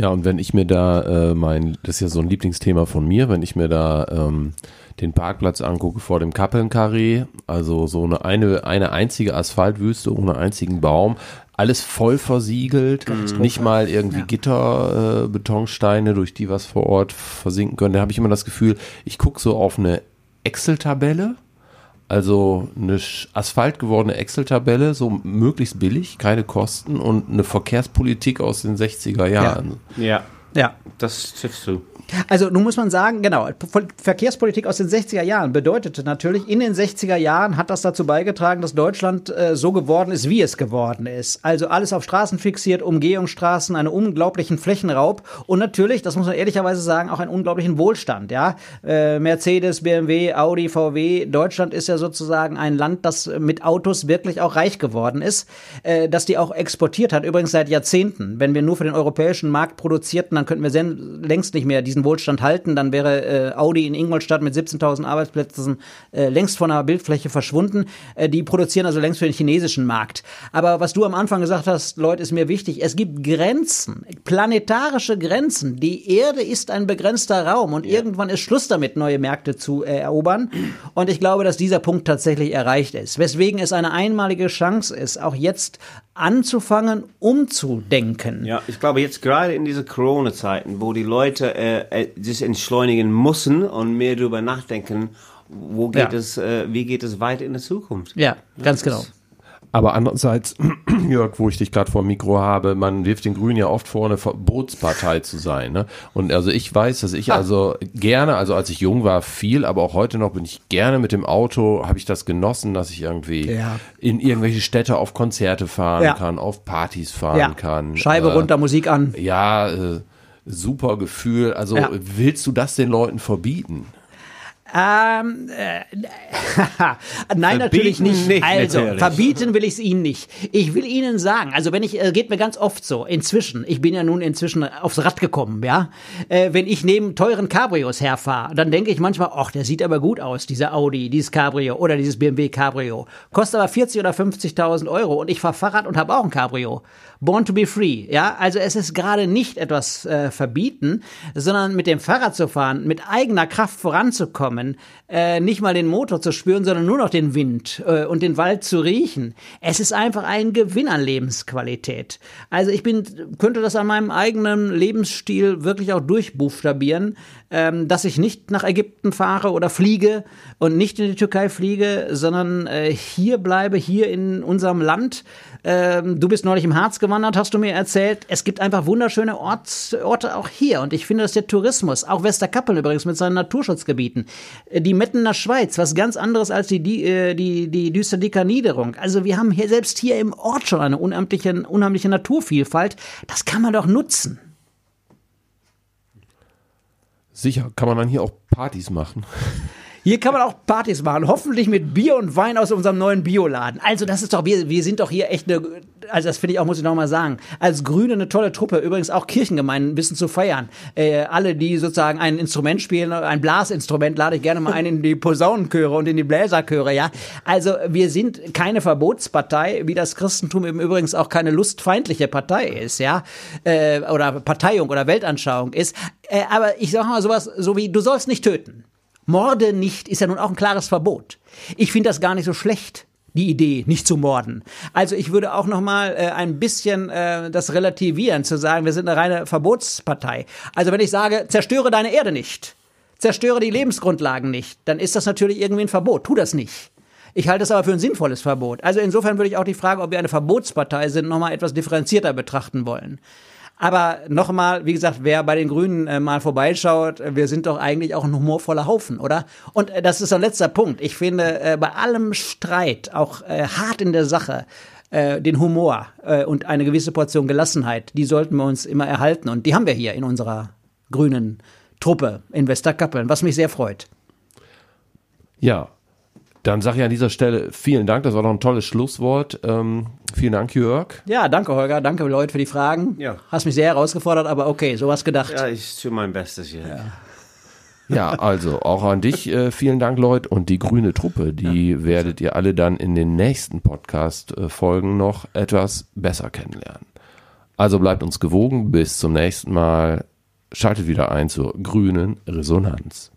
[0.00, 3.06] Ja, und wenn ich mir da äh, mein, das ist ja so ein Lieblingsthema von
[3.06, 4.54] mir, wenn ich mir da ähm,
[5.00, 10.80] den Parkplatz angucke vor dem Kappelnkarree, also so eine, eine, eine einzige Asphaltwüste ohne einzigen
[10.80, 11.16] Baum,
[11.60, 13.38] alles voll versiegelt, mhm.
[13.38, 14.24] nicht mal irgendwie ja.
[14.24, 17.94] Gitter, äh, Betonsteine, durch die was vor Ort versinken können.
[17.94, 20.02] Da habe ich immer das Gefühl, ich gucke so auf eine
[20.44, 21.34] Excel-Tabelle,
[22.08, 22.98] also eine
[23.34, 29.80] Asphalt gewordene Excel-Tabelle, so möglichst billig, keine Kosten und eine Verkehrspolitik aus den 60er Jahren.
[29.96, 30.22] Ja, ja.
[30.54, 30.74] Ja.
[30.98, 31.82] das triffst du.
[32.28, 33.48] Also nun muss man sagen, genau,
[34.02, 38.62] Verkehrspolitik aus den 60er Jahren bedeutete natürlich, in den 60er Jahren hat das dazu beigetragen,
[38.62, 41.44] dass Deutschland äh, so geworden ist, wie es geworden ist.
[41.44, 46.80] Also alles auf Straßen fixiert, Umgehungsstraßen, einen unglaublichen Flächenraub und natürlich, das muss man ehrlicherweise
[46.80, 48.56] sagen, auch einen unglaublichen Wohlstand, ja.
[48.84, 54.40] Äh, Mercedes, BMW, Audi, VW, Deutschland ist ja sozusagen ein Land, das mit Autos wirklich
[54.40, 55.48] auch reich geworden ist,
[55.82, 58.40] äh, dass die auch exportiert hat, übrigens seit Jahrzehnten.
[58.40, 62.04] Wenn wir nur für den europäischen Markt produzierten, dann könnten wir längst nicht mehr diesen
[62.04, 65.80] Wohlstand halten, dann wäre äh, Audi in Ingolstadt mit 17.000 Arbeitsplätzen
[66.12, 67.86] äh, längst von der Bildfläche verschwunden.
[68.14, 70.22] Äh, die produzieren also längst für den chinesischen Markt.
[70.52, 72.82] Aber was du am Anfang gesagt hast, Leute, ist mir wichtig.
[72.82, 75.76] Es gibt Grenzen, planetarische Grenzen.
[75.76, 77.92] Die Erde ist ein begrenzter Raum und ja.
[77.92, 80.50] irgendwann ist Schluss damit, neue Märkte zu äh, erobern.
[80.94, 83.18] Und ich glaube, dass dieser Punkt tatsächlich erreicht ist.
[83.18, 85.78] Weswegen es eine einmalige Chance ist, auch jetzt
[86.14, 88.44] anzufangen, umzudenken.
[88.44, 93.10] Ja, ich glaube jetzt gerade in diese Corona-Zeiten, wo die Leute äh, äh, sich entschleunigen
[93.12, 95.10] müssen und mehr darüber nachdenken,
[95.48, 96.18] wo geht ja.
[96.18, 98.16] es, äh, wie geht es weiter in der Zukunft.
[98.16, 99.04] Ja, ganz genau.
[99.72, 100.56] Aber andererseits,
[101.08, 103.86] Jörg, wo ich dich gerade vor dem Mikro habe, man wirft den Grünen ja oft
[103.86, 105.72] vor, eine Verbotspartei zu sein.
[105.72, 105.86] Ne?
[106.12, 109.82] Und also ich weiß, dass ich also gerne, also als ich jung war, viel, aber
[109.82, 113.02] auch heute noch bin ich gerne mit dem Auto, habe ich das genossen, dass ich
[113.02, 113.78] irgendwie ja.
[113.98, 116.14] in irgendwelche Städte auf Konzerte fahren ja.
[116.14, 117.54] kann, auf Partys fahren ja.
[117.54, 117.96] kann.
[117.96, 119.14] Scheibe äh, runter, Musik an.
[119.16, 120.00] Ja, äh,
[120.44, 121.52] super Gefühl.
[121.54, 123.86] Also willst du das den Leuten verbieten?
[124.74, 125.80] Ähm, äh,
[127.36, 128.28] nein, natürlich nicht.
[128.28, 128.98] nicht also, natürlich.
[128.98, 130.30] verbieten will ich es Ihnen nicht.
[130.52, 133.80] Ich will Ihnen sagen, also wenn ich, äh, geht mir ganz oft so, inzwischen, ich
[133.80, 135.90] bin ja nun inzwischen aufs Rad gekommen, ja,
[136.28, 140.00] äh, wenn ich neben teuren Cabrios herfahre, dann denke ich manchmal, ach, der sieht aber
[140.00, 143.06] gut aus, dieser Audi, dieses Cabrio oder dieses BMW Cabrio.
[143.32, 146.82] Kostet aber 40 oder 50.000 Euro und ich fahre Fahrrad und habe auch ein Cabrio.
[147.20, 151.02] Born to be free, ja, also es ist gerade nicht etwas äh, verbieten,
[151.34, 154.59] sondern mit dem Fahrrad zu fahren, mit eigener Kraft voranzukommen,
[155.08, 158.36] äh, nicht mal den Motor zu spüren, sondern nur noch den Wind äh, und den
[158.36, 159.34] Wald zu riechen.
[159.60, 162.20] Es ist einfach ein Gewinn an Lebensqualität.
[162.50, 163.04] Also ich bin,
[163.38, 167.16] könnte das an meinem eigenen Lebensstil wirklich auch durchbuchstabieren,
[167.50, 170.24] ähm, dass ich nicht nach Ägypten fahre oder fliege
[170.58, 175.24] und nicht in die Türkei fliege, sondern äh, hier bleibe, hier in unserem Land
[175.64, 178.26] ähm, du bist neulich im Harz gewandert, hast du mir erzählt.
[178.28, 180.80] Es gibt einfach wunderschöne Orts, Orte auch hier.
[180.80, 184.26] Und ich finde, dass der Tourismus, auch Westerkappeln übrigens mit seinen Naturschutzgebieten,
[184.66, 188.94] äh, die Mettener Schweiz, was ganz anderes als die, die, äh, die, die Düsterdicker Niederung.
[188.96, 192.96] Also wir haben hier selbst hier im Ort schon eine unheimliche, unheimliche Naturvielfalt.
[193.26, 194.38] Das kann man doch nutzen.
[197.32, 199.24] Sicher, kann man dann hier auch Partys machen.
[200.02, 203.82] Hier kann man auch Partys machen, hoffentlich mit Bier und Wein aus unserem neuen Bioladen.
[203.84, 205.60] Also das ist doch, wir, wir sind doch hier echt eine,
[206.08, 208.78] also das finde ich auch, muss ich noch mal sagen, als Grüne eine tolle Truppe,
[208.78, 210.70] übrigens auch Kirchengemeinden ein bisschen zu feiern.
[210.94, 215.02] Äh, alle, die sozusagen ein Instrument spielen, ein Blasinstrument, lade ich gerne mal ein in
[215.02, 217.10] die Posaunenchöre und in die Bläserchöre, ja.
[217.44, 223.00] Also wir sind keine Verbotspartei, wie das Christentum eben übrigens auch keine lustfeindliche Partei ist,
[223.00, 223.22] ja,
[223.64, 225.94] äh, oder Parteiung oder Weltanschauung ist.
[226.28, 228.84] Äh, aber ich sag mal sowas, so wie, du sollst nicht töten.
[229.30, 231.38] Morde nicht ist ja nun auch ein klares Verbot.
[231.76, 234.64] Ich finde das gar nicht so schlecht die Idee, nicht zu morden.
[234.92, 238.92] Also ich würde auch noch mal äh, ein bisschen äh, das relativieren, zu sagen, wir
[238.92, 240.46] sind eine reine Verbotspartei.
[240.74, 242.74] Also wenn ich sage, zerstöre deine Erde nicht,
[243.18, 246.24] zerstöre die Lebensgrundlagen nicht, dann ist das natürlich irgendwie ein Verbot.
[246.24, 246.90] Tu das nicht.
[247.32, 248.82] Ich halte es aber für ein sinnvolles Verbot.
[248.82, 251.72] Also insofern würde ich auch die Frage, ob wir eine Verbotspartei sind, noch mal etwas
[251.72, 253.20] differenzierter betrachten wollen.
[253.82, 258.14] Aber nochmal, wie gesagt, wer bei den Grünen äh, mal vorbeischaut, wir sind doch eigentlich
[258.14, 259.46] auch ein humorvoller Haufen, oder?
[259.72, 261.00] Und äh, das ist ein letzter Punkt.
[261.00, 264.66] Ich finde, äh, bei allem Streit, auch äh, hart in der Sache,
[265.08, 269.48] äh, den Humor äh, und eine gewisse Portion Gelassenheit, die sollten wir uns immer erhalten.
[269.48, 270.74] Und die haben wir hier in unserer
[271.10, 271.62] grünen
[272.00, 274.08] Truppe in Westerkappeln, was mich sehr freut.
[275.58, 275.88] Ja,
[276.62, 278.24] dann sage ich an dieser Stelle vielen Dank.
[278.24, 279.60] Das war doch ein tolles Schlusswort.
[279.62, 281.22] Ähm, vielen Dank, Jörg.
[281.26, 282.00] Ja, danke, Holger.
[282.00, 283.16] Danke, Leute, für die Fragen.
[283.18, 283.36] Ja.
[283.48, 285.52] Hast mich sehr herausgefordert, aber okay, sowas gedacht.
[285.56, 286.86] Ja, ich tue mein Bestes hier.
[286.86, 287.04] Ja.
[288.08, 290.48] Ja, also auch an dich äh, vielen Dank, Leute.
[290.48, 292.04] Und die grüne Truppe, die ja.
[292.04, 297.06] werdet ihr alle dann in den nächsten Podcast-Folgen noch etwas besser kennenlernen.
[297.76, 298.90] Also bleibt uns gewogen.
[298.90, 300.24] Bis zum nächsten Mal.
[300.72, 303.32] Schaltet wieder ein zur grünen Resonanz.